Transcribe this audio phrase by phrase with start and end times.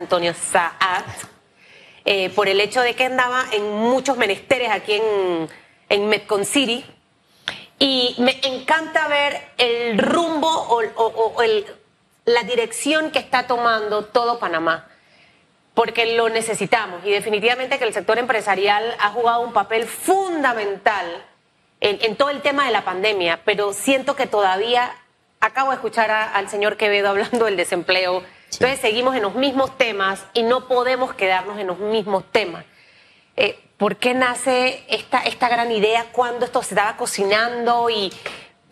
[0.00, 1.02] Antonio Saad,
[2.04, 5.48] eh, por el hecho de que andaba en muchos menesteres aquí en,
[5.88, 6.84] en Metcon City.
[7.80, 11.66] Y me encanta ver el rumbo o, el-
[12.26, 14.86] la dirección que está tomando todo Panamá,
[15.74, 17.04] porque lo necesitamos.
[17.04, 21.06] Y definitivamente que el sector empresarial ha jugado un papel fundamental
[21.80, 24.94] en, todo el tema de la pandemia, pero siento que todavía
[25.40, 28.22] acabo de escuchar al señor Quevedo hablando del desempleo.
[28.52, 32.64] Entonces seguimos en los mismos temas y no podemos quedarnos en los mismos temas.
[33.36, 36.06] Eh, ¿Por qué nace esta, esta gran idea?
[36.12, 37.88] ¿Cuándo esto se estaba cocinando?
[37.90, 38.12] Y,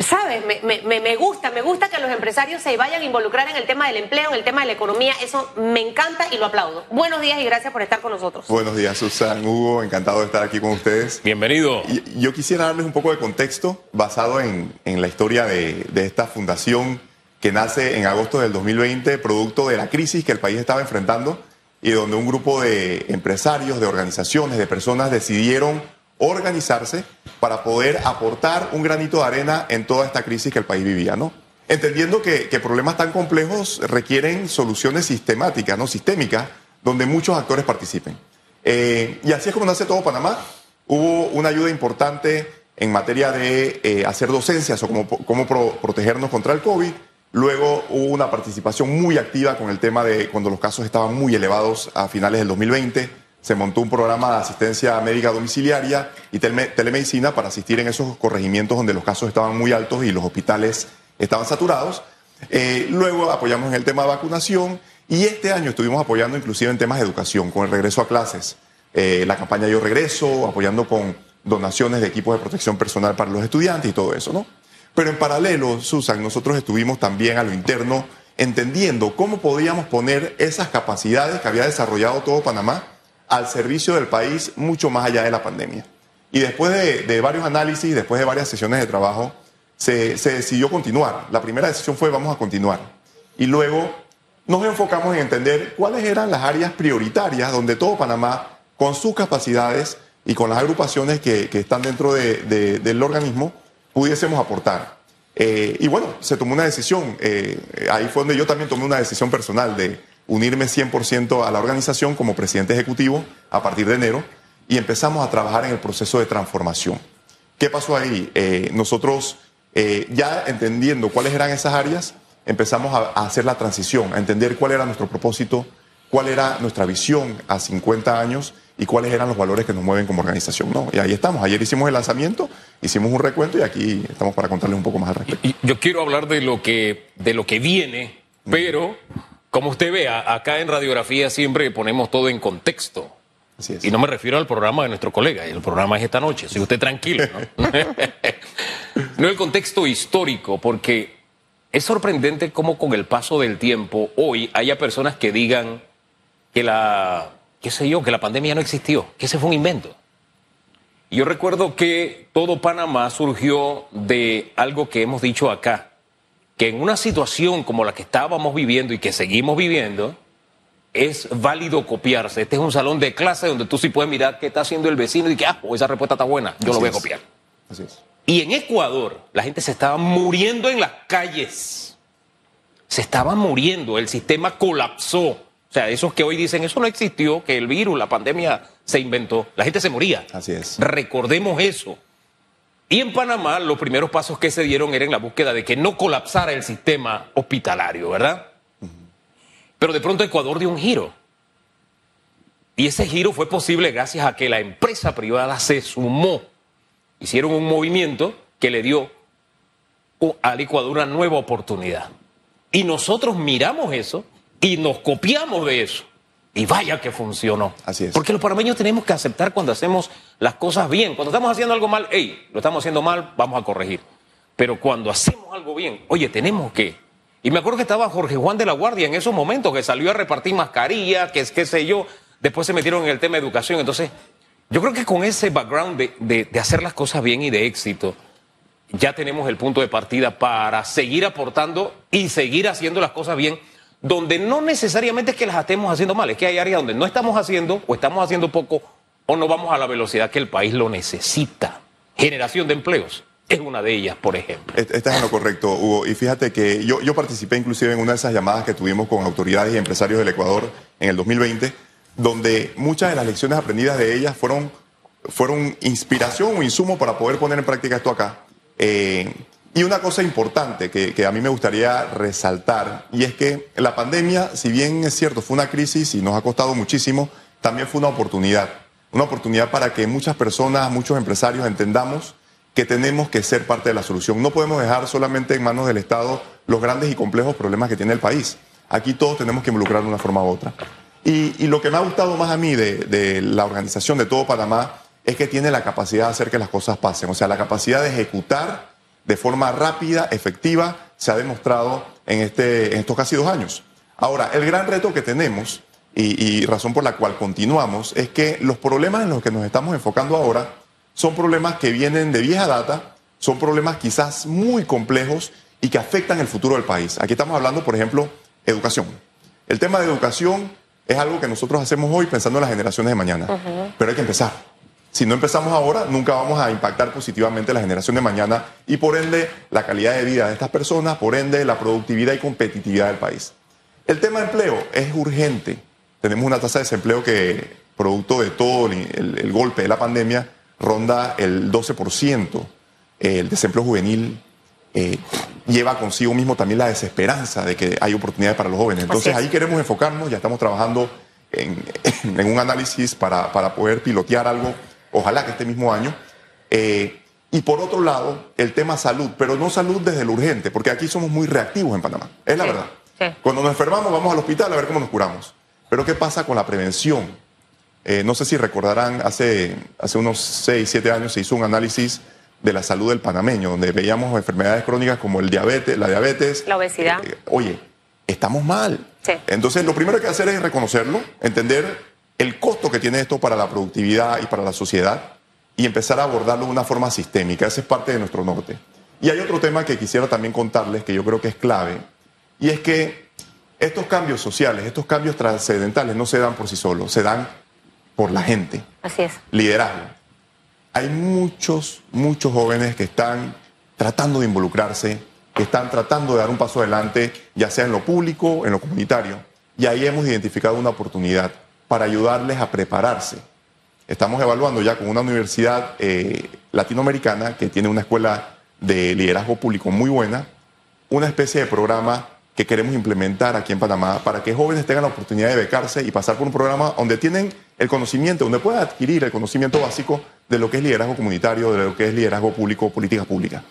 [0.01, 0.45] ¿sabes?
[0.45, 3.55] Me, me- me- me gusta, me gusta que los empresarios se vayan a involucrar en
[3.55, 5.15] el tema del empleo, en el tema de la economía.
[5.23, 6.85] Eso me encanta y lo aplaudo.
[6.91, 8.49] Buenos días y gracias por estar con nosotros.
[8.49, 11.21] Buenos días, Susan, Hugo, encantado de estar aquí con ustedes.
[11.23, 11.83] Bienvenido.
[11.87, 16.07] Y- Yo quisiera darles un poco de contexto basado en, en la historia de, de
[16.07, 17.01] esta fundación
[17.47, 21.41] que nace en agosto del 2020, producto de la crisis que el país estaba enfrentando
[21.81, 25.81] y donde un grupo de empresarios, de organizaciones, de personas decidieron
[26.19, 27.05] organizarse
[27.39, 31.15] para poder aportar un granito de arena en toda esta crisis que el país vivía,
[31.15, 31.33] ¿no?
[31.69, 35.87] Entendiendo que, problemas tan complejos requieren soluciones sistemáticas, ¿no?
[35.87, 36.47] Sistémicas,
[36.83, 38.19] donde muchos actores participen.
[38.65, 40.37] Eh, y así es como nace todo Panamá.
[40.89, 46.29] Hubo una ayuda importante en materia de eh, hacer docencias o cómo, cómo pro- protegernos
[46.29, 46.91] contra el COVID.
[47.33, 51.35] Luego hubo una participación muy activa con el tema de cuando los casos estaban muy
[51.35, 53.11] elevados a finales del 2020.
[53.43, 58.77] Se montó un programa de asistencia médica domiciliaria y telemedicina para asistir en esos corregimientos
[58.77, 60.89] donde los casos estaban muy altos y los hospitales
[61.19, 62.03] estaban saturados.
[62.51, 66.79] Eh, luego apoyamos en el tema de vacunación y este año estuvimos apoyando inclusive en
[66.79, 68.57] temas de educación, con el regreso a clases,
[68.93, 73.43] eh, la campaña Yo Regreso, apoyando con donaciones de equipos de protección personal para los
[73.43, 74.47] estudiantes y todo eso, ¿no?
[74.97, 78.05] Pero en paralelo, Susan, nosotros estuvimos también a lo interno
[78.39, 82.83] entendiendo cómo podíamos poner esas capacidades que había desarrollado todo Panamá
[83.29, 85.87] al servicio del país mucho más allá de la pandemia.
[86.33, 86.73] Y después
[87.07, 89.33] de, varios análisis, después de varias sesiones de trabajo,
[89.77, 91.27] se, se decidió continuar.
[91.31, 92.81] La primera decisión fue vamos a continuar.
[93.39, 93.95] Y luego
[94.47, 99.99] nos enfocamos en entender cuáles eran las áreas prioritarias donde todo Panamá, con sus capacidades
[100.25, 103.53] y con las agrupaciones que, que están dentro de- de- del organismo,
[103.93, 104.96] pudiésemos aportar.
[105.37, 107.17] Eh, y bueno, se tomó una decisión.
[107.21, 107.61] eh,
[107.93, 112.15] ahí fue donde yo también tomé una decisión personal de unirme 100% a la organización
[112.15, 114.25] como presidente ejecutivo a partir de enero
[114.69, 116.99] y empezamos a trabajar en el proceso de transformación.
[117.59, 118.31] ¿Qué pasó ahí?
[118.35, 119.37] Eh, nosotros,
[119.75, 122.15] eh, ya entendiendo cuáles eran esas áreas,
[122.45, 125.67] empezamos a, a hacer la transición, a entender cuál era nuestro propósito,
[126.11, 130.07] cuál era nuestra visión a 50 años y cuáles eran los valores que nos mueven
[130.07, 130.71] como organización.
[130.73, 130.89] ¿no?
[130.93, 131.43] Y ahí estamos.
[131.43, 132.49] Ayer hicimos el lanzamiento,
[132.83, 135.49] hicimos un recuento y aquí estamos para contarles un poco más al respecto.
[135.49, 138.19] Y Yo quiero hablar de lo que, de lo que viene,
[138.51, 138.97] pero
[139.51, 143.11] como usted ve, a- acá en radiografía siempre ponemos todo en contexto.
[143.59, 143.85] Así es.
[143.87, 146.61] Y no me refiero al programa de nuestro colega, el programa es esta noche, si
[146.61, 147.25] usted tranquilo.
[147.57, 147.69] ¿no?
[149.17, 151.17] no el contexto histórico, porque
[151.73, 155.83] es sorprendente cómo con el paso del tiempo hoy haya personas que digan
[156.57, 159.95] que la, qué sé yo, que la pandemia no existió, que ese fue un invento.
[161.11, 165.91] Yo recuerdo que todo Panamá surgió de algo que hemos dicho acá,
[166.57, 170.17] que en una situación como la que estábamos viviendo y que seguimos viviendo,
[170.95, 172.41] es válido copiarse.
[172.41, 174.97] Este es un salón de clase donde tú sí puedes mirar qué está haciendo el
[174.97, 176.97] vecino y que, ah, pues esa respuesta está buena, yo lo voy a es.
[176.97, 177.21] copiar.
[177.69, 177.99] Así es.
[178.25, 181.99] Y en Ecuador, la gente se estaba muriendo en las calles.
[182.89, 185.43] Se estaba muriendo, el sistema colapsó.
[185.71, 189.01] O sea, esos que hoy dicen, eso no existió, que el virus, la pandemia se
[189.01, 189.47] inventó.
[189.57, 190.27] La gente se moría.
[190.33, 190.79] Así es.
[190.79, 191.99] Recordemos eso.
[192.89, 195.97] Y en Panamá, los primeros pasos que se dieron eran la búsqueda de que no
[195.97, 198.47] colapsara el sistema hospitalario, ¿verdad?
[199.79, 201.13] Pero de pronto Ecuador dio un giro.
[202.77, 206.43] Y ese giro fue posible gracias a que la empresa privada se sumó.
[207.19, 209.11] Hicieron un movimiento que le dio
[210.43, 212.11] al Ecuador una nueva oportunidad.
[212.71, 214.25] Y nosotros miramos eso
[214.61, 216.05] y nos copiamos de eso.
[216.55, 217.75] Y vaya que funcionó.
[217.85, 218.15] Así es.
[218.15, 221.15] Porque los panameños tenemos que aceptar cuando hacemos las cosas bien.
[221.15, 224.01] Cuando estamos haciendo algo mal, hey, lo estamos haciendo mal, vamos a corregir.
[224.57, 226.97] Pero cuando hacemos algo bien, oye, tenemos que.
[227.43, 230.11] Y me acuerdo que estaba Jorge Juan de la Guardia en esos momentos, que salió
[230.11, 232.07] a repartir mascarilla, que es qué sé yo.
[232.41, 233.79] Después se metieron en el tema de educación.
[233.79, 234.11] Entonces,
[234.71, 237.67] yo creo que con ese background de, de- de hacer las cosas bien y de
[237.67, 238.15] éxito,
[238.93, 243.59] ya tenemos el punto de partida para seguir aportando y seguir haciendo las cosas bien,
[244.07, 247.07] donde no necesariamente es que las estemos haciendo mal, es que hay áreas donde no
[247.07, 248.81] estamos haciendo o estamos haciendo poco
[249.27, 251.81] o no vamos a la velocidad que el país lo necesita.
[252.17, 253.25] Generación de empleos.
[253.49, 254.77] es una de ellas, por ejemplo.
[254.77, 256.07] Estás en lo correcto, Hugo.
[256.07, 259.25] Y fíjate que yo, yo participé inclusive en una de esas llamadas que tuvimos con
[259.25, 261.73] autoridades y empresarios del Ecuador en el 2020,
[262.17, 264.71] donde muchas de las lecciones aprendidas de ellas fueron,
[265.25, 268.39] fueron inspiración o insumo para poder poner en práctica esto acá.
[268.79, 269.33] Eh,
[269.77, 274.57] y una cosa importante que, a mí me gustaría resaltar, y es que la pandemia,
[274.57, 277.29] si bien es cierto, fue una crisis y nos ha costado muchísimo,
[277.61, 278.71] también fue una oportunidad.
[279.13, 282.35] Una oportunidad para que muchas personas, muchos empresarios entendamos
[282.73, 284.41] que tenemos que ser parte de la solución.
[284.41, 288.15] No podemos dejar solamente en manos del Estado los grandes y complejos problemas que tiene
[288.15, 288.57] el país.
[288.89, 290.73] Aquí todos tenemos que involucrar de una forma u otra.
[291.23, 294.95] Y, lo que me ha gustado más a mí de, la organización de todo Panamá
[295.23, 297.29] es que tiene la capacidad de hacer que las cosas pasen.
[297.29, 298.96] O sea, la capacidad de ejecutar
[299.27, 303.83] de forma rápida, efectiva, se ha demostrado en, este, en estos casi dos años.
[304.17, 305.83] Ahora, el gran reto que tenemos
[306.15, 309.65] y, y razón por la cual continuamos es que los problemas en los que nos
[309.65, 310.71] estamos enfocando ahora
[311.15, 316.41] son problemas que vienen de vieja data, son problemas quizás muy complejos y que afectan
[316.41, 317.19] el futuro del país.
[317.21, 318.29] Aquí estamos hablando, por ejemplo,
[318.65, 319.07] educación.
[319.67, 320.71] El tema de educación
[321.07, 323.47] es algo que nosotros hacemos hoy pensando en las generaciones de mañana,
[323.99, 324.53] pero hay que empezar.
[325.17, 329.17] Si no empezamos ahora, nunca vamos a impactar positivamente la generación de mañana y por
[329.17, 333.17] ende la calidad de vida de estas personas, por ende la productividad y competitividad del
[333.17, 333.55] país.
[334.07, 335.79] El tema de empleo es urgente.
[336.21, 337.67] Tenemos una tasa de desempleo que,
[337.97, 342.67] producto de todo el golpe de la pandemia, ronda el 12%.
[343.19, 344.39] El desempleo juvenil
[344.93, 345.19] eh,
[345.67, 349.05] lleva consigo mismo también la desesperanza de que hay oportunidades para los jóvenes.
[349.05, 351.09] Entonces ahí queremos enfocarnos, ya estamos trabajando
[351.53, 351.83] en,
[352.47, 354.75] un análisis para, poder pilotear algo,
[355.17, 356.15] ojalá que este mismo año.
[356.71, 360.91] Eh, y por otro lado, el tema salud, pero no salud desde lo urgente, porque
[360.91, 362.87] aquí somos muy reactivos en Panamá, es la verdad.
[363.43, 365.55] Cuando nos enfermamos vamos al hospital a ver cómo nos curamos.
[365.89, 367.27] Pero ¿qué pasa con la prevención?
[368.05, 372.21] Eh, no sé si recordarán, hace, hace unos 6, 7 años se hizo un análisis
[372.63, 376.65] de la salud del panameño, donde veíamos enfermedades crónicas como el diabetes, la diabetes.
[376.67, 377.25] La obesidad.
[377.25, 377.79] Eh, oye,
[378.27, 378.99] estamos mal.
[379.47, 383.39] Entonces, lo primero que hay que hacer es reconocerlo, entender el costo que tiene esto
[383.39, 385.33] para la productividad y para la sociedad
[385.77, 387.67] y empezar a abordarlo de una forma sistémica.
[387.67, 388.79] Ese es parte de nuestro norte.
[389.21, 391.99] Y hay otro tema que quisiera también contarles, que yo creo que es clave,
[392.59, 393.27] y es que
[393.79, 397.49] estos cambios sociales, estos cambios trascendentales no se dan por sí solos, se dan
[398.15, 398.83] por la gente.
[399.03, 399.33] Así es.
[399.51, 400.07] Liderazgo.
[400.95, 403.55] Hay muchos, muchos jóvenes que están
[403.97, 405.19] tratando de involucrarse,
[405.55, 408.81] que están tratando de dar un paso adelante, ya sea en lo público, en lo
[408.81, 409.39] comunitario.
[409.77, 411.53] Y ahí hemos identificado una oportunidad
[411.89, 413.39] para ayudarles a prepararse.
[414.09, 419.91] Estamos evaluando ya con una universidad eh, latinoamericana que tiene una escuela de liderazgo público
[419.91, 420.47] muy buena,
[421.09, 425.09] una especie de programa que queremos implementar aquí en Panamá para que jóvenes tengan la
[425.09, 429.25] oportunidad de becarse y pasar por un programa donde tienen el conocimiento, donde puedan adquirir
[429.25, 432.91] el conocimiento básico de lo que es liderazgo comunitario, de lo que es liderazgo público,
[432.91, 433.63] política pública.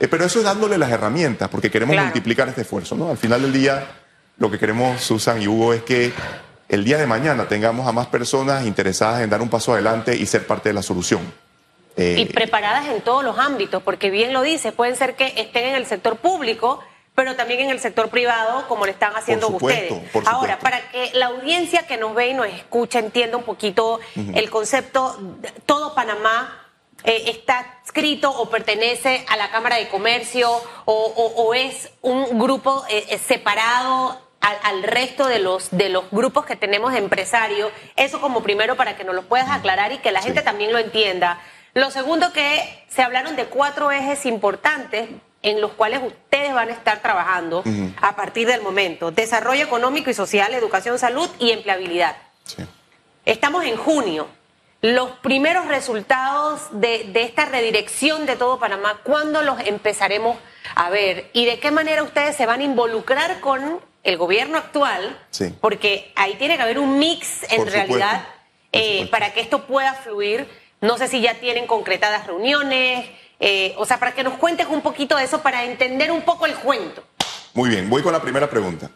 [0.00, 2.96] Eh, pero eso es dándole las herramientas, porque queremos multiplicar este esfuerzo.
[2.96, 3.10] ¿no?
[3.10, 3.86] Al final del día,
[4.38, 6.12] lo que queremos, Susan y Hugo, es que
[6.68, 10.26] el día de mañana tengamos a más personas interesadas en dar un paso adelante y
[10.26, 11.20] ser parte de la solución.
[11.96, 15.66] Eh, y preparadas en todos los ámbitos, porque bien lo dice, pueden ser que estén
[15.66, 16.80] en el sector público,
[17.14, 19.92] pero también en el sector privado, como le están haciendo ustedes.
[20.24, 24.00] Ahora, para que la audiencia que nos ve y nos escucha entienda un poquito
[24.34, 25.18] el concepto,
[25.66, 26.62] todo Panamá
[27.04, 30.50] eh, está escrito o pertenece a la Cámara de Comercio
[30.86, 36.94] o, es un grupo eh, separado al, resto de los, de los grupos que tenemos
[36.94, 37.70] empresarios.
[37.96, 40.78] Eso como primero para que nos lo puedas aclarar y que la gente también lo
[40.78, 41.40] entienda.
[41.74, 45.08] Lo segundo que se hablaron de cuatro ejes importantes
[45.42, 47.64] en los cuales ustedes van a estar trabajando
[48.00, 49.10] a partir del momento.
[49.10, 52.16] Desarrollo económico y social, educación, salud y empleabilidad.
[53.24, 54.28] Estamos en junio.
[54.82, 60.36] Los primeros resultados de, esta redirección de todo Panamá, ¿cuándo los empezaremos
[60.74, 61.30] a ver?
[61.32, 65.18] ¿Y de qué manera ustedes se van a involucrar con el gobierno actual?
[65.60, 68.26] Porque ahí tiene que haber un mix en realidad
[68.72, 70.48] eh, para que esto pueda fluir.
[70.80, 74.82] No sé si ya tienen concretadas reuniones, eh, o sea, para que nos cuentes un
[74.82, 77.04] poquito de eso, para entender un poco el cuento.
[77.54, 78.90] Muy bien, voy con la primera pregunta.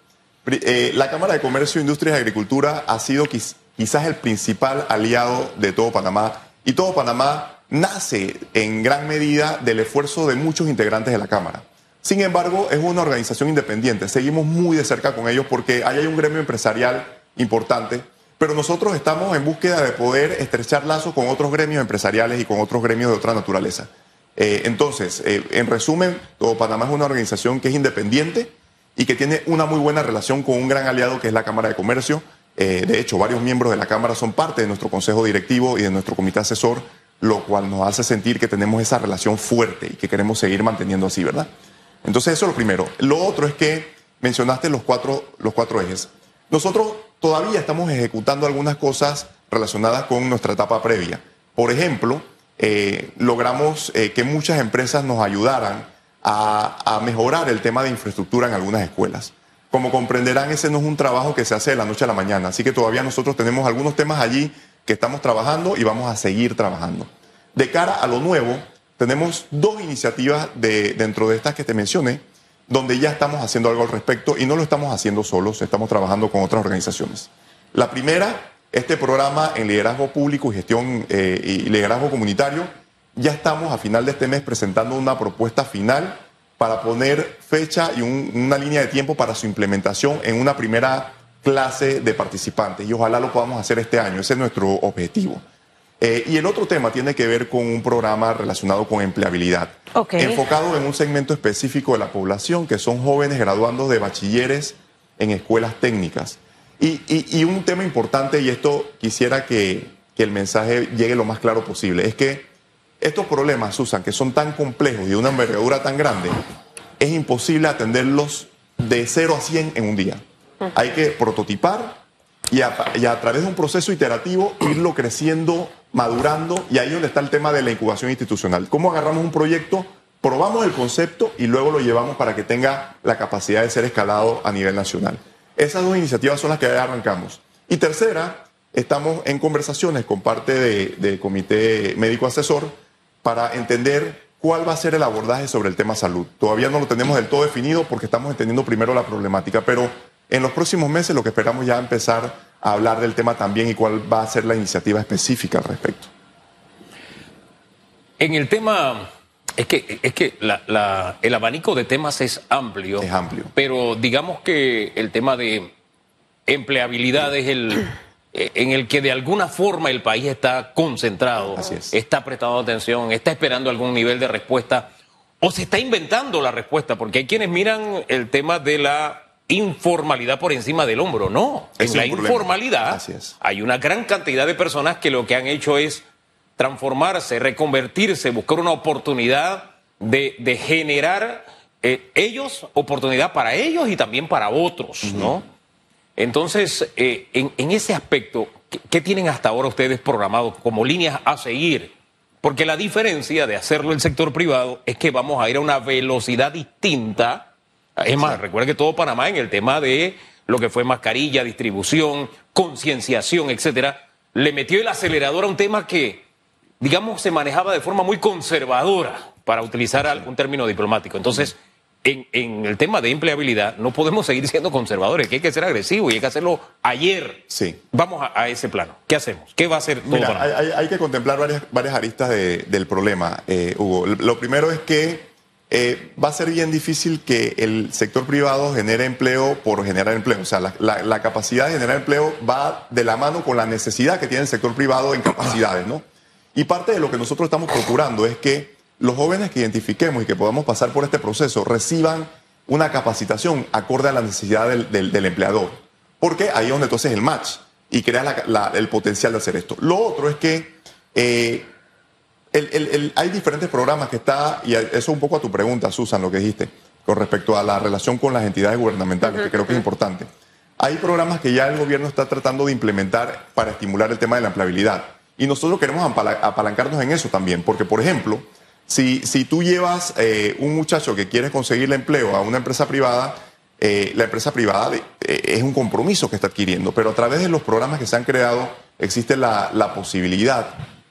[0.46, 5.72] Eh, la Cámara de Comercio, Industria y Agricultura ha sido quizás el principal aliado de
[5.72, 11.18] todo Panamá y todo Panamá nace en gran medida del esfuerzo de muchos integrantes de
[11.18, 11.62] la Cámara.
[12.06, 14.08] Sin embargo, es una organización independiente.
[14.08, 18.00] Seguimos muy de cerca con ellos porque ahí hay un gremio empresarial importante,
[18.38, 22.60] pero nosotros estamos en búsqueda de poder estrechar lazos con otros gremios empresariales y con
[22.60, 23.88] otros gremios de otra naturaleza.
[24.36, 28.52] Eh, entonces, eh, en resumen, todo Panamá es una organización que es independiente
[28.94, 31.70] y que tiene una muy buena relación con un gran aliado que es la Cámara
[31.70, 32.22] de Comercio.
[32.56, 35.82] Eh, de hecho, varios miembros de la Cámara son parte de nuestro consejo directivo y
[35.82, 36.80] de nuestro comité asesor
[37.18, 41.06] lo cual nos hace sentir que tenemos esa relación fuerte y que queremos seguir manteniendo
[41.06, 41.48] así, ¿verdad?
[42.06, 42.88] Entonces eso es lo primero.
[42.98, 46.08] Lo otro es que mencionaste los cuatro, los cuatro ejes.
[46.50, 51.20] Nosotros todavía estamos ejecutando algunas cosas relacionadas con nuestra etapa previa.
[51.54, 52.22] Por ejemplo,
[52.58, 55.86] eh, logramos eh, que muchas empresas nos ayudaran
[56.22, 59.32] a, a, mejorar el tema de infraestructura en algunas escuelas.
[59.70, 62.14] Como comprenderán, ese no es un trabajo que se hace de la noche a la
[62.14, 64.52] mañana, así que todavía nosotros tenemos algunos temas allí
[64.84, 67.06] que estamos trabajando y vamos a seguir trabajando.
[67.54, 68.58] De cara a lo nuevo,
[68.96, 72.20] tenemos dos iniciativas de, dentro de estas que te mencioné,
[72.66, 76.30] donde ya estamos haciendo algo al respecto y no lo estamos haciendo solos, estamos trabajando
[76.30, 77.30] con otras organizaciones.
[77.74, 82.66] La primera, este programa en liderazgo público y gestión eh, y liderazgo comunitario,
[83.14, 86.18] ya estamos a final de este mes presentando una propuesta final
[86.58, 91.12] para poner fecha y un, una línea de tiempo para su implementación en una primera
[91.42, 95.40] clase de participantes y ojalá lo podamos hacer este año, ese es nuestro objetivo.
[96.00, 100.20] Eh, y el otro tema tiene que ver con un programa relacionado con empleabilidad, Okay.
[100.22, 104.74] enfocado en un segmento específico de la población, que son jóvenes graduandos de bachilleres
[105.18, 106.38] en escuelas técnicas.
[106.78, 111.24] Y, y- y un tema importante, y esto quisiera que, que el mensaje llegue lo
[111.24, 112.44] más claro posible, es que
[113.00, 116.28] estos problemas, Susan, que son tan complejos y de una envergadura tan grande,
[116.98, 120.20] es imposible atenderlos de 0 a 100 en un día.
[120.74, 122.04] Hay que prototipar
[122.50, 126.92] y a, y a través de un proceso iterativo irlo creciendo, madurando, y ahí es
[126.92, 128.68] donde está el tema de la incubación institucional.
[128.68, 129.86] ¿Cómo agarramos un proyecto,
[130.20, 134.42] probamos el concepto y luego lo llevamos para que tenga la capacidad de ser escalado
[134.44, 135.18] a nivel nacional?
[135.56, 137.40] Esas dos iniciativas son las que arrancamos.
[137.66, 142.64] Y tercera, estamos en conversaciones con parte de- del Comité Médico Asesor
[143.22, 146.26] para entender cuál va a ser el abordaje sobre el tema salud.
[146.38, 149.90] Todavía no lo tenemos del todo definido porque estamos entendiendo primero la problemática, pero
[150.28, 153.75] en los próximos meses lo que esperamos ya empezar a hablar del tema también y
[153.75, 156.08] cuál va a ser la iniciativa específica al respecto.
[158.18, 159.10] En el tema,
[159.56, 163.02] es que, es que la- la- el abanico de temas es amplio.
[163.02, 163.44] Es amplio.
[163.54, 165.72] Pero digamos que el tema de
[166.46, 167.88] empleabilidad es el
[168.38, 171.94] en el que de alguna forma el país está concentrado, Así es.
[171.94, 174.90] está prestando atención, está esperando algún nivel de respuesta
[175.40, 180.38] o se está inventando la respuesta, porque hay quienes miran el tema de la informalidad
[180.40, 181.30] por encima del hombro.
[181.30, 182.28] No, Ese en la es problema.
[182.28, 183.36] informalidad es.
[183.40, 186.02] hay una gran cantidad de personas que lo que han hecho es
[186.56, 191.44] transformarse, reconvertirse, buscar una oportunidad de, de generar
[191.82, 195.42] eh, ellos, oportunidad para ellos y también para otros, ¿no?
[196.16, 201.20] Entonces, eh, en, en ese aspecto, ¿qué, qué tienen hasta ahora ustedes programados como líneas
[201.24, 201.92] a seguir?
[202.40, 205.78] Porque la diferencia de hacerlo el sector privado es que vamos a ir a una
[205.78, 207.54] velocidad distinta.
[208.04, 212.28] Es más, recuerda que todo Panamá en el tema de lo que fue mascarilla, distribución,
[212.52, 216.24] concienciación, etcétera, le metió el acelerador a un tema que,
[216.78, 221.16] digamos, se manejaba de forma muy conservadora, para utilizar algún término diplomático.
[221.16, 221.56] Entonces,
[222.04, 225.64] en, en el tema de empleabilidad, no podemos seguir siendo conservadores, que hay que ser
[225.64, 227.44] agresivos y hay que hacerlo ayer.
[227.46, 227.76] Sí.
[227.92, 228.94] Vamos a, a ese plano.
[229.06, 229.52] ¿Qué hacemos?
[229.54, 232.58] ¿Qué va a hacer todo Mira, hay, hay- hay que contemplar varias, varias aristas de-
[232.58, 234.06] del problema, eh, Hugo.
[234.06, 235.20] Lo primero es que
[235.68, 240.40] eh, va a ser bien difícil que el sector privado genere empleo por generar empleo.
[240.40, 244.28] O sea, la, capacidad de generar empleo va de la mano con la necesidad que
[244.28, 246.02] tiene el sector privado en capacidades, ¿no?
[246.54, 250.26] Y parte de lo que nosotros estamos procurando es que los jóvenes que identifiquemos y
[250.26, 252.28] que podamos pasar por este proceso reciban
[252.68, 255.70] una capacitación acorde a la necesidad del, empleador.
[256.18, 257.56] Porque ahí es donde entonces el match
[257.90, 258.44] y creas
[258.75, 259.76] el potencial de hacer esto.
[259.80, 260.76] Lo otro es que
[261.14, 261.66] eh,
[262.56, 265.50] el- el- el- hay diferentes programas que está, y eso es un poco a tu
[265.50, 266.68] pregunta, Susan, lo que dijiste,
[267.04, 270.26] con respecto a la relación con las entidades gubernamentales, que creo que es importante.
[270.78, 274.42] Hay programas que ya el gobierno está tratando de implementar para estimular el tema de
[274.42, 275.04] la empleabilidad.
[275.38, 276.04] Y nosotros queremos
[276.42, 278.40] apalancarnos en eso también, porque, por ejemplo,
[278.86, 283.34] si, si tú llevas eh, un muchacho que quiere conseguirle empleo a una empresa privada,
[283.78, 285.02] eh, la empresa privada eh,
[285.44, 288.25] es un compromiso que está adquiriendo, pero a través de los programas que se han
[288.25, 290.66] creado existe la, la posibilidad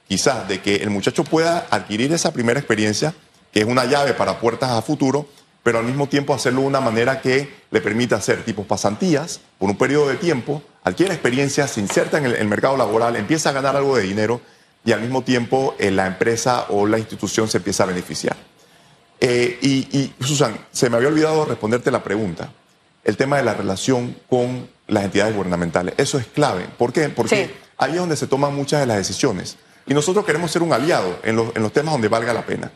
[0.08, 3.14] quizás de que el muchacho pueda adquirir esa primera experiencia,
[3.52, 5.26] que es una llave para puertas a futuro,
[5.62, 9.68] pero al mismo tiempo hacerlo de una manera que le permita hacer tipos pasantías por
[9.68, 13.52] un periodo de tiempo, adquiere experiencia, se inserta en el, el mercado laboral, empieza a
[13.52, 14.40] ganar algo de dinero
[14.84, 18.36] y al mismo tiempo eh, la empresa o la institución se empieza a beneficiar.
[19.20, 22.52] Eh, y, y, Susan, se me había olvidado responderte la pregunta.
[23.02, 25.94] El tema de la relación con las entidades gubernamentales.
[25.96, 26.66] Eso es clave.
[26.78, 27.08] ¿Por qué?
[27.08, 27.52] Porque Sí.
[27.78, 29.56] ahí es donde se toman muchas de las decisiones.
[29.86, 32.70] Y nosotros queremos ser un aliado en los, en los temas donde valga la pena.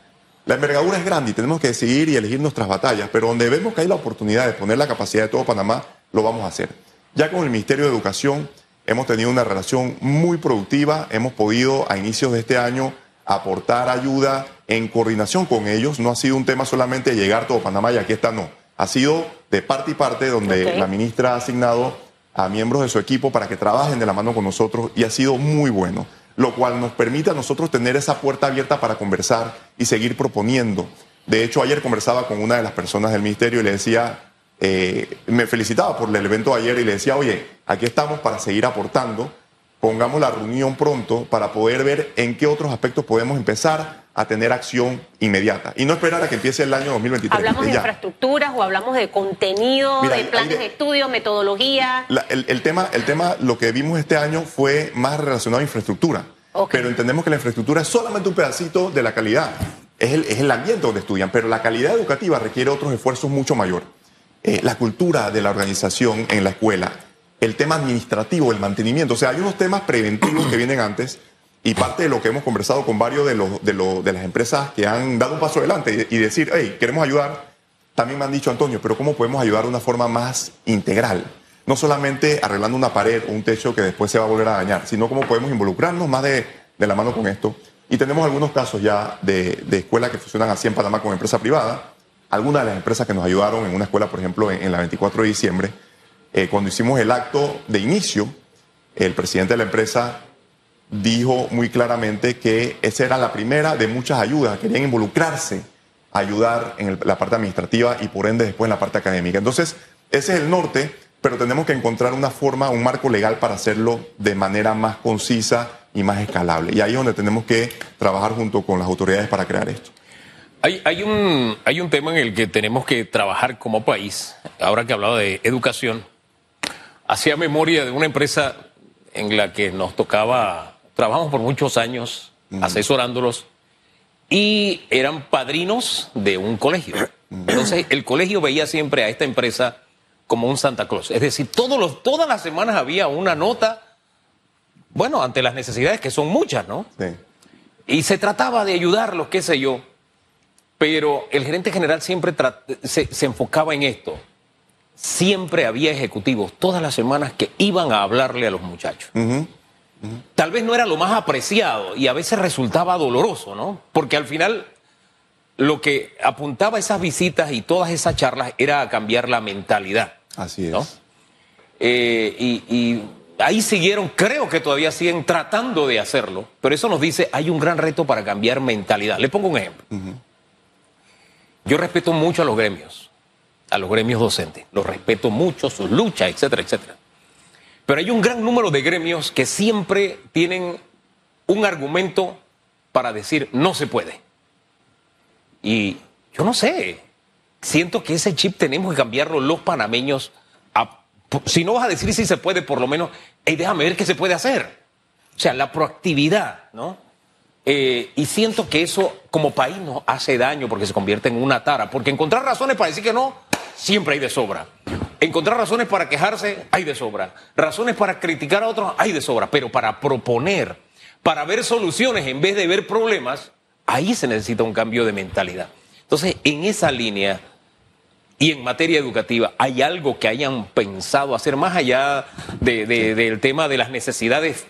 [0.46, 3.74] La envergadura es grande y tenemos que decidir y elegir nuestras batallas, pero donde vemos
[3.74, 6.70] que hay la oportunidad de poner la capacidad de todo Panamá, lo vamos a hacer.
[7.14, 8.48] Ya con el Ministerio de Educación
[8.86, 12.92] hemos tenido una relación muy productiva, hemos podido a inicios de este año
[13.24, 16.00] aportar ayuda en coordinación con ellos.
[16.00, 18.48] No ha sido un tema solamente de llegar todo Panamá y aquí está, no.
[18.76, 21.96] Ha sido de parte y parte donde la ministra ha asignado
[22.34, 25.10] a miembros de su equipo para que trabajen de la mano con nosotros y ha
[25.10, 26.06] sido muy bueno,
[26.36, 30.88] lo cual nos permite a nosotros tener esa puerta abierta para conversar y seguir proponiendo.
[31.26, 35.18] De hecho, ayer conversaba con una de las personas del ministerio y le decía, eh,
[35.26, 38.66] me felicitaba por el evento de ayer y le decía, oye, aquí estamos para seguir
[38.66, 39.32] aportando,
[39.80, 44.52] pongamos la reunión pronto para poder ver en qué otros aspectos podemos empezar a tener
[44.52, 47.32] acción inmediata y no esperar a que empiece el año 2023.
[47.38, 47.76] ¿Hablamos de ya.
[47.78, 52.04] infraestructuras o hablamos de contenido, Mira, de planes de de- estudio, metodología?
[52.08, 55.62] La- el, el tema, el tema, lo que vimos este año fue más relacionado a
[55.62, 56.24] infraestructura.
[56.52, 56.70] Ok.
[56.72, 59.50] Pero entendemos que la infraestructura es solamente un pedacito de la calidad.
[59.98, 63.54] Es el, es el ambiente donde estudian, pero la calidad educativa requiere otros esfuerzos mucho
[63.54, 63.84] mayor.
[64.42, 66.92] Eh, la cultura de la organización en la escuela,
[67.40, 69.14] el tema administrativo, el mantenimiento.
[69.14, 71.18] O sea, hay unos temas preventivos que vienen antes
[71.62, 74.86] y parte de lo que hemos conversado con varios de, los, de, las empresas que
[74.86, 77.50] han dado un paso adelante y, y decir, hey, queremos ayudar,
[77.94, 81.24] también me han dicho, Antonio, pero ¿cómo podemos ayudar de una forma más integral?
[81.66, 84.52] No solamente arreglando una pared o un techo que después se va a volver a
[84.52, 86.46] dañar, sino cómo podemos involucrarnos más de,
[86.78, 87.54] de la mano con esto.
[87.88, 91.38] Y tenemos algunos casos ya de, de escuelas que funcionan así en Panamá con empresa
[91.38, 91.92] privada.
[92.30, 94.78] Algunas de las empresas que nos ayudaron en una escuela, por ejemplo, en, en la
[94.78, 95.72] 24 de diciembre,
[96.32, 98.28] eh, cuando hicimos el acto de inicio,
[98.94, 100.20] el presidente de la empresa
[100.90, 104.58] dijo muy claramente que esa era la primera de muchas ayudas.
[104.58, 105.62] Querían involucrarse,
[106.12, 109.38] ayudar en la parte administrativa y por ende después en la parte académica.
[109.38, 109.76] Entonces,
[110.10, 114.00] ese es el norte, pero tenemos que encontrar una forma, un marco legal para hacerlo
[114.18, 116.72] de manera más concisa y más escalable.
[116.74, 119.90] Y ahí es donde tenemos que trabajar junto con las autoridades para crear esto.
[120.62, 124.36] Hay, hay, un, hay un tema en el que tenemos que trabajar como país.
[124.60, 126.04] Ahora que hablaba de educación,
[127.10, 128.54] hacía memoria de una empresa
[129.12, 132.30] en la que nos tocaba, trabajamos por muchos años
[132.62, 133.46] asesorándolos
[134.28, 136.94] y eran padrinos de un colegio.
[137.28, 139.78] Entonces, el colegio veía siempre a esta empresa
[140.28, 141.10] como un Santa Claus.
[141.10, 143.96] Es decir, todos los, todas las semanas había una nota,
[144.90, 146.86] bueno, ante las necesidades que son muchas, ¿no?
[146.96, 147.06] Sí.
[147.88, 149.80] Y se trataba de ayudarlos, qué sé yo.
[150.78, 152.32] Pero el gerente general siempre
[152.84, 154.16] se, se enfocaba en esto.
[155.00, 159.10] Siempre había ejecutivos todas las semanas que iban a hablarle a los muchachos.
[160.34, 163.80] Tal vez no era lo más apreciado y a veces resultaba doloroso, ¿no?
[163.92, 164.66] Porque al final
[165.56, 170.14] lo que apuntaba esas visitas y todas esas charlas era a cambiar la mentalidad.
[170.36, 170.72] Así es.
[170.72, 170.86] ¿no?
[171.78, 173.02] Eh, y, y
[173.38, 177.58] ahí siguieron, creo que todavía siguen tratando de hacerlo, pero eso nos dice, hay un
[177.58, 179.18] gran reto para cambiar mentalidad.
[179.18, 179.84] Le pongo un ejemplo.
[181.64, 183.09] Yo respeto mucho a los gremios,
[183.70, 186.96] a los gremios docentes, los respeto mucho, sus luchas, etcétera, etcétera.
[187.86, 190.78] Pero hay un gran número de gremios que siempre tienen
[191.46, 192.38] un argumento
[192.92, 194.20] para decir no se puede.
[195.62, 195.96] Y
[196.32, 197.00] yo no sé,
[197.60, 200.32] siento que ese chip tenemos que cambiarlo los panameños.
[201.46, 203.10] si no vas a decir si se puede, por lo menos,
[203.44, 204.80] hey, déjame ver qué se puede hacer.
[205.36, 206.96] O sea, la proactividad, ¿no?
[207.64, 211.62] Eh, y siento que eso como país nos hace daño porque se convierte en una
[211.62, 211.90] tara.
[211.90, 213.34] Porque encontrar razones para decir que no,
[213.76, 214.66] siempre hay de sobra.
[215.20, 217.34] Encontrar razones para quejarse, hay de sobra.
[217.56, 219.50] Razones para criticar a otros, hay de sobra.
[219.50, 220.76] Pero para proponer,
[221.22, 223.52] para ver soluciones en vez de ver problemas,
[223.86, 225.68] ahí se necesita un cambio de mentalidad.
[226.02, 227.40] Entonces, en esa línea
[228.38, 232.24] y en materia educativa, ¿hay algo que hayan pensado hacer más allá
[232.60, 234.66] de- de- del tema de las necesidades?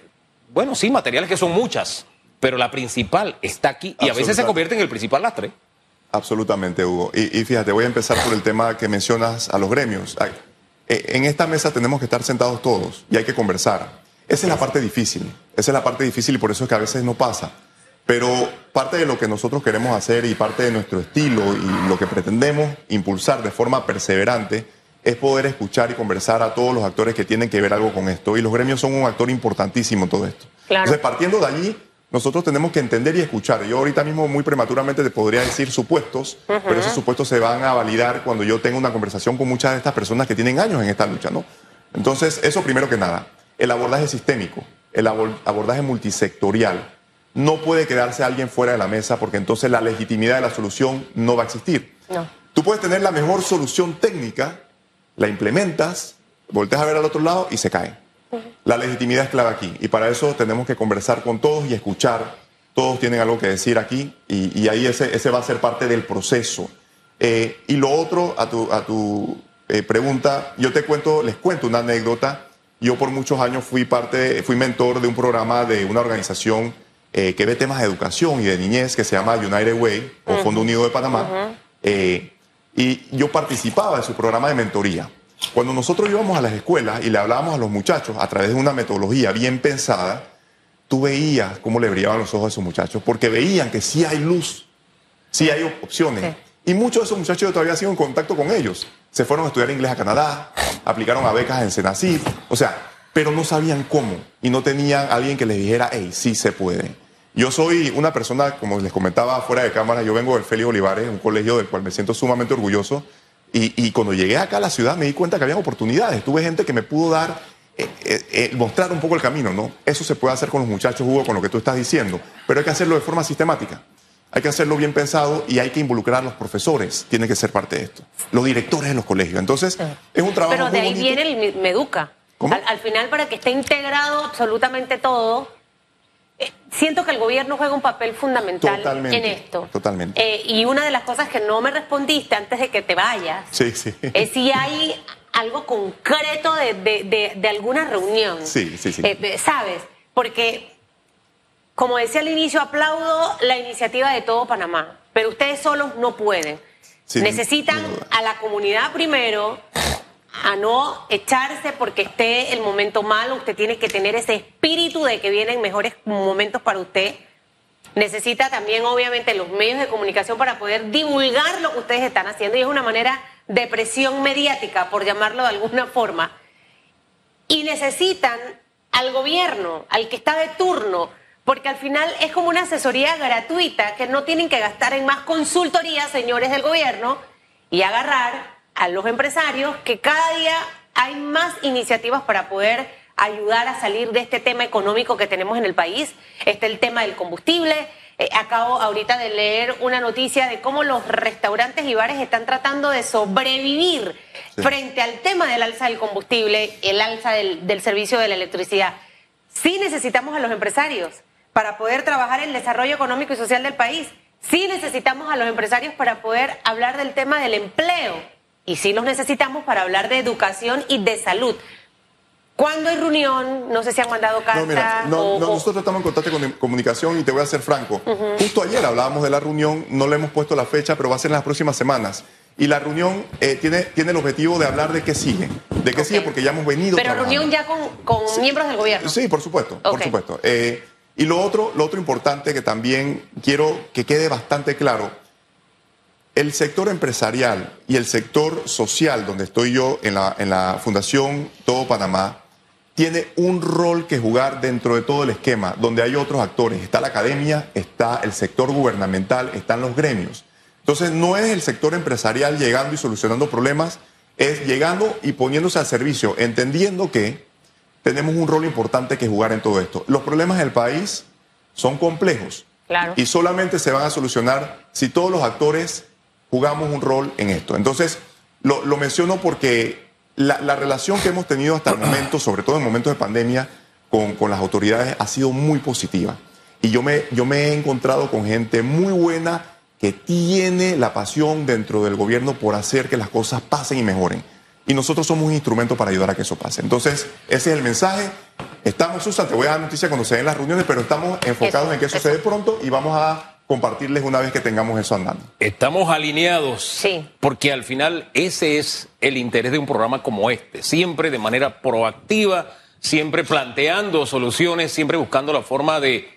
[0.53, 2.05] Bueno, sí, materiales que son muchas,
[2.41, 5.53] pero la principal está aquí y a veces se convierte en el principal lastre.
[6.13, 7.11] Absolutamente, Hugo.
[7.15, 10.17] Y, y fíjate, voy a empezar por el tema que mencionas a los gremios.
[10.89, 14.01] Eh, En esta mesa tenemos que estar sentados todos y hay que conversar.
[14.27, 15.33] Esa es la parte difícil.
[15.57, 17.53] Esa es la parte difícil y por eso es que a veces no pasa.
[18.07, 21.97] Pero parte de lo que nosotros queremos hacer y parte de nuestro estilo y lo
[21.99, 24.67] que pretendemos impulsar de forma perseverante
[25.03, 28.09] es poder escuchar y conversar a todos los actores que tienen que ver algo con
[28.09, 28.37] esto.
[28.37, 30.47] Y los gremios son un actor importantísimo en todo esto.
[30.67, 30.85] Claro.
[30.85, 31.77] Entonces, partiendo de allí,
[32.11, 33.63] nosotros tenemos que entender y escuchar.
[33.65, 37.73] Yo ahorita mismo muy prematuramente te podría decir supuestos, pero esos supuestos se van a
[37.75, 40.89] validar cuando yo tenga una conversación con muchas de estas personas que tienen años en
[40.89, 41.45] esta lucha, ¿no?
[41.95, 43.27] Entonces, eso primero que nada.
[43.59, 46.95] El abordaje sistémico, el abor- abordaje multisectorial.
[47.35, 51.07] No puede quedarse alguien fuera de la mesa porque entonces la legitimidad de la solución
[51.15, 51.95] no va a existir.
[52.09, 52.27] No.
[52.55, 54.59] Tú puedes tener la mejor solución técnica,
[55.17, 56.17] la implementas,
[56.51, 57.97] volteas a ver al otro lado y se cae.
[58.65, 62.37] La legitimidad es clave aquí y para eso tenemos que conversar con todos y escuchar.
[62.75, 65.89] Todos tienen algo que decir aquí y, y ahí ese, ese va a ser parte
[65.89, 66.71] del proceso.
[67.19, 69.39] Eh, y lo otro, a tu, a tu
[69.69, 72.47] eh, pregunta, yo te cuento, les cuento una anécdota.
[72.81, 76.73] Yo por muchos años fui parte, fui mentor de un programa de una organización
[77.13, 80.37] eh, que ve temas de educación y de niñez que se llama United Way o
[80.39, 81.55] Fondo Unido de Panamá.
[82.75, 85.11] Y yo participaba en su programa de mentoría.
[85.55, 88.55] Cuando nosotros íbamos a las escuelas y le hablábamos a los muchachos a través de
[88.55, 90.25] una metodología bien pensada,
[90.87, 94.19] tú veías cómo le brillaban los ojos a esos muchachos, porque veían que sí hay
[94.19, 94.67] luz,
[95.31, 96.37] sí hay opciones.
[96.65, 98.87] Y muchos de esos muchachos yo todavía sigo en contacto con ellos.
[99.11, 100.53] Se fueron a estudiar inglés a Canadá,
[100.85, 105.37] aplicaron a becas en Senacid, o sea, pero no sabían cómo y no tenían alguien
[105.37, 106.95] que les dijera, hey, sí se puede.
[107.35, 111.09] Yo soy una persona, como les comentaba fuera de cámara, yo vengo del Félix Olivares,
[111.09, 113.05] un colegio del cual me siento sumamente orgulloso.
[113.53, 116.25] Y, cuando llegué acá a la ciudad me di cuenta que había oportunidades.
[116.25, 117.41] Tuve gente que me pudo dar,
[117.77, 119.73] eh, eh, eh, mostrar un poco el camino, ¿no?
[119.85, 122.21] Eso se puede hacer con los muchachos, Hugo, con lo que tú estás diciendo.
[122.47, 123.83] Pero hay que hacerlo de forma sistemática.
[124.33, 127.07] Hay que hacerlo bien pensado y hay que involucrar a los profesores.
[127.09, 128.05] Tienen que ser parte de esto.
[128.31, 129.41] Los directores de los colegios.
[129.41, 129.77] Entonces,
[130.15, 130.57] es un trabajo.
[130.57, 132.13] Pero de ahí viene el Meduca.
[132.39, 135.49] Al, final, para que esté integrado absolutamente todo,
[136.71, 139.69] siento que el gobierno juega un papel fundamental en esto.
[139.73, 140.21] Totalmente.
[140.21, 143.45] Eh, y una de las cosas que no me respondiste antes de que te vayas
[143.61, 144.95] es si hay
[145.33, 148.39] algo concreto de, alguna reunión.
[148.47, 149.03] Sí, sí, sí.
[149.05, 149.83] Eh, ¿Sabes?
[150.15, 150.73] Porque,
[151.75, 156.59] como decía al inicio, aplaudo la iniciativa de todo Panamá, pero ustedes solos no pueden.
[157.15, 159.59] Necesitan a la comunidad primero,
[160.33, 163.37] a no echarse porque esté el momento malo.
[163.37, 167.15] Usted tiene que tener ese espíritu de que vienen mejores momentos para usted.
[167.95, 172.57] Necesita también, obviamente, los medios de comunicación para poder divulgar lo que ustedes están haciendo
[172.57, 176.31] y es una manera de presión mediática, por llamarlo de alguna forma.
[177.49, 178.39] Y necesitan
[178.93, 181.11] al gobierno, al que está de turno,
[181.45, 185.21] porque al final es como una asesoría gratuita que no tienen que gastar en más
[185.21, 187.19] consultoría, señores del gobierno,
[187.71, 190.57] y agarrar a los empresarios que cada día
[190.95, 195.67] hay más iniciativas para poder ayudar a salir de este tema económico que tenemos en
[195.67, 196.15] el país.
[196.47, 197.75] Está el tema del combustible.
[198.17, 202.89] Eh, acabo ahorita de leer una noticia de cómo los restaurantes y bares están tratando
[202.89, 204.19] de sobrevivir
[204.57, 208.95] frente al tema del alza del combustible, el alza del, del servicio de la electricidad.
[209.53, 211.13] Sí necesitamos a los empresarios
[211.53, 214.09] para poder trabajar el desarrollo económico y social del país.
[214.41, 218.40] Sí necesitamos a los empresarios para poder hablar del tema del empleo
[218.71, 221.57] y sí los necesitamos para hablar de educación y de salud.
[222.55, 223.73] ¿Cuándo hay reunión?
[223.73, 225.07] No sé si han mandado carta.
[225.09, 228.01] No, no, nosotros estamos en contacto con comunicación y te voy a ser franco.
[228.39, 231.19] Justo ayer hablábamos de la reunión, no le hemos puesto la fecha, pero va a
[231.19, 232.23] ser en las próximas semanas.
[232.59, 235.49] Y la reunión eh, tiene, tiene el objetivo de hablar de qué sigue.
[235.83, 236.97] De qué sigue porque ya hemos venido.
[236.97, 239.09] Pero reunión ya con, con miembros del gobierno.
[239.09, 240.39] Sí, por supuesto, por supuesto.
[240.45, 240.85] Eh,
[241.17, 245.11] y lo otro, lo otro importante que también quiero que quede bastante claro
[246.35, 251.51] el sector empresarial y el sector social, donde estoy yo en la, en la Fundación
[251.65, 252.39] Todo Panamá,
[252.95, 256.83] tiene un rol que jugar dentro de todo el esquema, donde hay otros actores.
[256.83, 260.45] Está la academia, está el sector gubernamental, están los gremios.
[260.81, 263.99] Entonces, no es el sector empresarial llegando y solucionando problemas,
[264.37, 267.47] es llegando y poniéndose al servicio, entendiendo que
[268.03, 270.05] tenemos un rol importante que jugar en todo esto.
[270.07, 271.25] Los problemas del país
[271.75, 273.15] son complejos claro.
[273.17, 276.05] y solamente se van a solucionar si todos los actores
[276.51, 277.77] jugamos un rol en esto.
[277.77, 278.19] Entonces,
[278.63, 283.13] lo, menciono porque la, relación que hemos tenido hasta el momento, sobre todo en momentos
[283.13, 283.69] de pandemia,
[284.11, 286.37] con, con, las autoridades ha sido muy positiva.
[286.83, 289.65] Y yo me, yo me he encontrado con gente muy buena
[290.01, 294.43] que tiene la pasión dentro del gobierno por hacer que las cosas pasen y mejoren.
[294.87, 296.81] Y nosotros somos un instrumento para ayudar a que eso pase.
[296.81, 298.31] Entonces, ese es el mensaje.
[298.83, 301.93] Estamos, Susan, te voy a dar noticia cuando se den las reuniones, pero estamos enfocados
[301.93, 305.15] en que eso, se dé pronto y vamos a compartirles una vez que tengamos eso
[305.15, 305.45] andando.
[305.61, 306.83] Estamos alineados.
[306.83, 307.25] Sí.
[307.39, 310.83] Porque al final ese es el interés de un programa como este.
[310.83, 316.29] Siempre de manera proactiva, siempre planteando soluciones, siempre buscando la forma de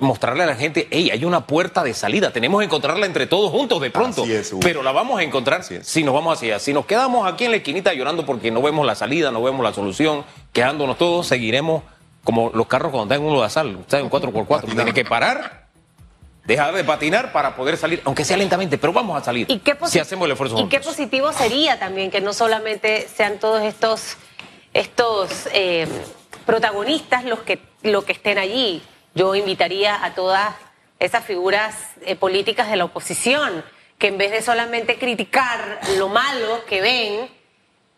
[0.00, 3.50] mostrarle a la gente, hey, hay una puerta de salida, tenemos que encontrarla entre todos
[3.50, 4.24] juntos de pronto,
[4.62, 6.64] pero la vamos a encontrar si nos vamos hacia allá.
[6.64, 9.62] Si nos quedamos aquí en la esquinita llorando porque no vemos la salida, no vemos
[9.62, 11.82] la solución, quedándonos todos, seguiremos
[12.24, 15.61] como los carros cuando están en uno de sal, está en 4x4, tiene que parar
[16.44, 19.98] dejar de patinar para poder salir, aunque sea lentamente, pero vamos a salir ¿Y si
[19.98, 20.58] hacemos el esfuerzo.
[20.58, 24.16] Y qué positivo sería también que no solamente sean todos estos,
[24.74, 25.86] estos eh,
[26.44, 28.82] protagonistas los que, lo que estén allí.
[29.14, 30.54] Yo invitaría a todas
[30.98, 33.64] esas figuras eh, políticas de la oposición
[33.98, 37.30] que en vez de solamente criticar lo malo que ven,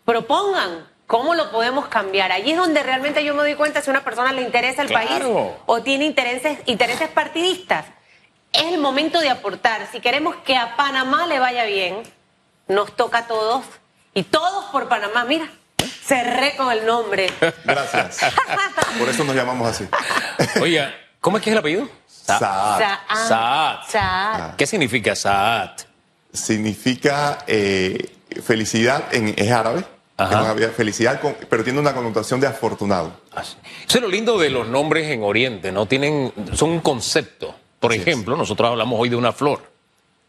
[0.05, 2.31] propongan cómo lo podemos cambiar.
[2.31, 4.93] Allí es donde realmente yo me doy cuenta si a una persona le interesa el
[4.93, 5.23] país
[5.65, 7.87] o tiene intereses, intereses partidistas
[8.55, 9.87] es el momento de aportar.
[9.93, 12.03] Si queremos que a Panamá le vaya bien,
[12.69, 13.65] nos toca a todos
[14.15, 15.25] y todos por Panamá.
[15.25, 15.51] Mira,
[16.05, 17.31] cerré con el nombre.
[17.65, 18.21] Gracias.
[18.99, 19.87] Por eso nos llamamos así.
[20.61, 21.89] Oiga, ¿Cómo es que es el apellido?
[22.07, 22.79] Sa- Saad.
[22.79, 23.29] Saad.
[23.29, 23.79] Saad.
[23.89, 24.57] Saad.
[24.57, 25.71] ¿Qué significa Saad?
[26.35, 29.85] Significa eh, felicidad, en, es árabe.
[30.19, 30.55] Ajá.
[30.77, 33.21] Felicidad, con- pero tiene una connotación de afortunado.
[33.35, 33.57] Así.
[33.89, 35.87] Eso es lo lindo de los nombres en Oriente, ¿no?
[35.87, 37.55] Tienen, son un concepto.
[37.85, 38.07] Por Así es.
[38.07, 39.61] ejemplo, nosotros hablamos hoy de una flor,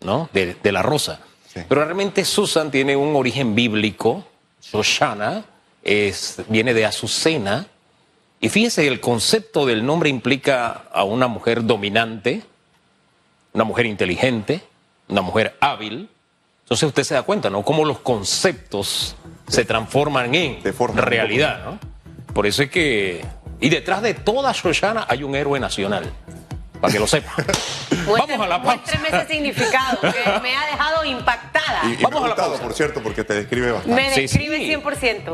[0.01, 0.29] ¿no?
[0.33, 1.19] De, de la rosa.
[1.53, 1.61] Sí.
[1.67, 4.25] Pero realmente Susan tiene un origen bíblico.
[4.61, 5.45] Shoshana
[5.83, 7.67] es, viene de Azucena.
[8.41, 12.43] Y fíjese, el concepto del nombre implica a una mujer dominante,
[13.53, 14.61] una mujer inteligente,
[15.07, 16.09] una mujer hábil.
[16.63, 17.63] Entonces usted se da cuenta, ¿no?
[17.63, 19.15] Cómo los conceptos
[19.47, 20.61] se transforman en
[20.97, 21.79] realidad, ¿no?
[22.33, 23.23] Por eso es que...
[23.61, 26.11] Y detrás de toda Shoshana hay un héroe nacional,
[26.79, 27.33] para que lo sepa.
[28.07, 28.75] Vamos a la pausa.
[28.77, 30.07] Muéstrame ese significado que
[30.41, 31.81] me ha dejado impactada.
[31.85, 32.61] Y, y Vamos me a la pausa.
[32.61, 33.95] por cierto, porque te describe bastante.
[34.01, 34.75] Me Sí, describe sí.
[34.75, 35.33] 100%.